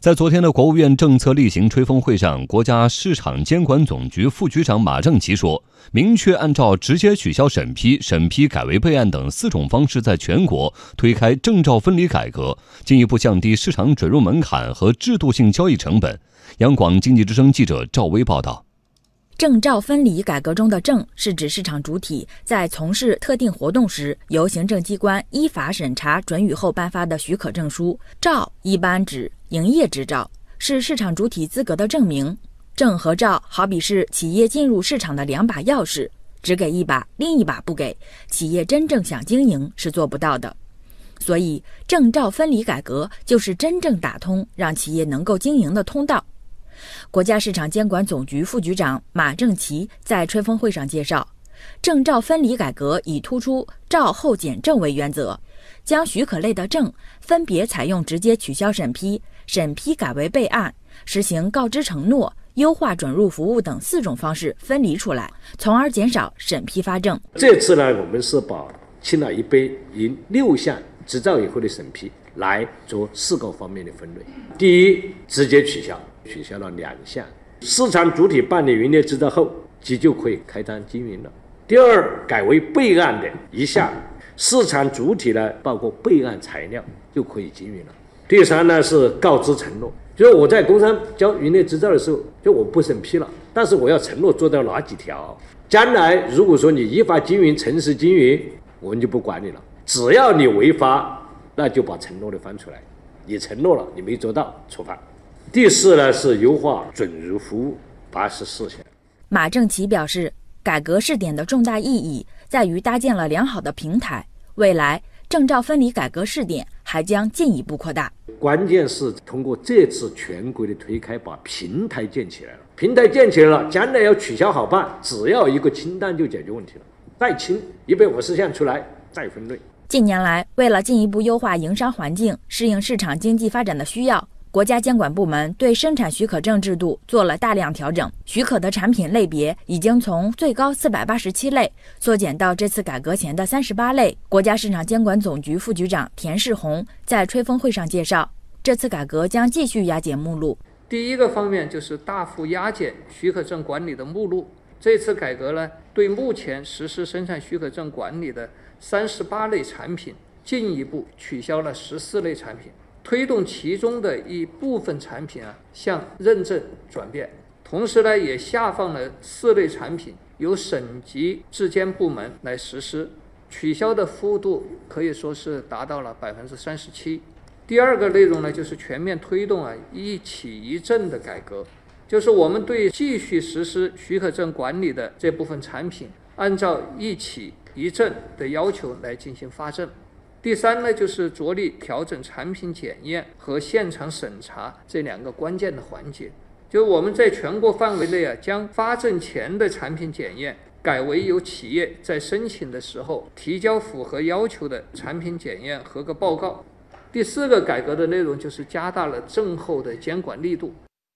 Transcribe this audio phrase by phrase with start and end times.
[0.00, 16.20] 在昨天的国务院政策例行吹风会上，国家市场监管总局副局长马正其说，明确按照直接取消审批、审批改为备案等四种方式，在全国推开证照分离改革，进一步降低市场准入门槛和制度性交易成本。
[16.58, 18.67] 央广经济之声记者赵薇报道。
[19.38, 30.28] 证照分离改革中的“证”是指市场主体在从事特定活动时，由行政机关依法审查准予后颁发的许可证书；“照”一般指营业执照，
[30.58, 32.36] 是市场主体资格的证明。
[32.74, 36.08] 证和照好比是企业进入市场的两把钥匙，
[36.42, 37.96] 只给一把，另一把不给，
[38.28, 40.56] 企业真正想经营是做不到的。
[41.20, 46.24] 所以，证照分离改革就是真正打通让企业能够经营的通道。
[47.10, 51.26] 国家市场监管总局副局长马正奇在吹风会上介绍，
[51.80, 55.38] 证照分离改革以突出照后检证为原则，
[55.84, 60.72] 将许可类的证分别采用直接取消审批、审批改为备案、
[61.06, 67.18] 实行告知承诺、优化准入服务等四种方式分离出来，从而减少审批发证。
[67.36, 68.68] 这次呢，我们是把
[69.00, 74.20] 清了一杯以六项执照以后的审批来做四个方面的分类。
[74.58, 75.98] 第一，直接取消。
[76.28, 77.24] 取消了两项，
[77.60, 81.32] 市场主体办理营业执照后，即就可以开张经营了。
[81.66, 83.90] 第二，改为备案的一项，
[84.36, 87.92] 市场主体呢，包括备案材料就可以经营了。
[88.28, 95.36] 第三呢，是告知承诺，就是我在工商交营业执照的时候，就我不审批了，但是我要承诺做到哪几条，
[95.68, 98.40] 将来如果说你依法经营、诚实经营，
[98.80, 99.62] 我们就不管你了。
[99.86, 102.82] 只要你违法，那就把承诺的翻出来，
[103.24, 104.98] 你承诺了，你没做到，处罚。
[105.50, 107.74] 第四呢是优化准入服务
[108.10, 108.78] 八十四项。
[109.30, 110.30] 马正奇表示，
[110.62, 114.26] 改革试点的重大意义在于搭建了良好的平台，
[114.56, 118.12] 未来证照分离改革试点还将进一步扩大。
[118.38, 122.58] 关键是通过这次全国的推开，把平台建起来了。
[122.76, 126.82] 平台建起来了，将来要取消好办，只要一个清单就解决问题了。
[127.18, 129.58] 再清一百五十项出来，再分类。
[129.88, 134.28] 近年来，为了进一步优化营商环境，适应市场经济发展的需要。
[134.50, 141.70] 国家监管部门对生产许可证制度做了大量调整，许可的产品类别已经从最高四百八十七类
[142.00, 144.16] 缩减到这次改革前的三十八类。
[144.28, 148.30] 国家市场监管总局副局长田世宏在吹风会上介绍，
[148.62, 150.56] 这次改革将继续压减目录。
[150.88, 154.48] 第一个方面就是大幅压减许可证管理的目录。
[154.80, 158.48] 这次改革呢，对目前实施生产许可证管理的
[158.80, 162.72] 三十八类产品，进一步取消了十四类产品。
[163.08, 166.60] 推动其中的一部分产品啊向认证
[166.90, 167.30] 转变，
[167.64, 173.08] 同时呢也下放了四类产品由省级质监部门来实施，
[173.48, 177.22] 取消的幅度可以说是达到了百分之三十七。
[177.66, 181.64] 第二个内容呢就是全面推动啊一企一证的改革，
[182.06, 189.88] 就是我们对继续实施许可证管理的这部分产品，按照一企一证的要求来进行发证。
[190.40, 196.30] 第三呢，就是着力调整产品检验和现场审查这两个关键的环节。
[196.70, 206.64] 就我们在全国范围内啊，将发证前的产品检验改为由企业在申请的时候提交符合要求的产品检验合格报告。
[207.10, 210.72] 第四个改革的内容就是加大了证后的监管力度，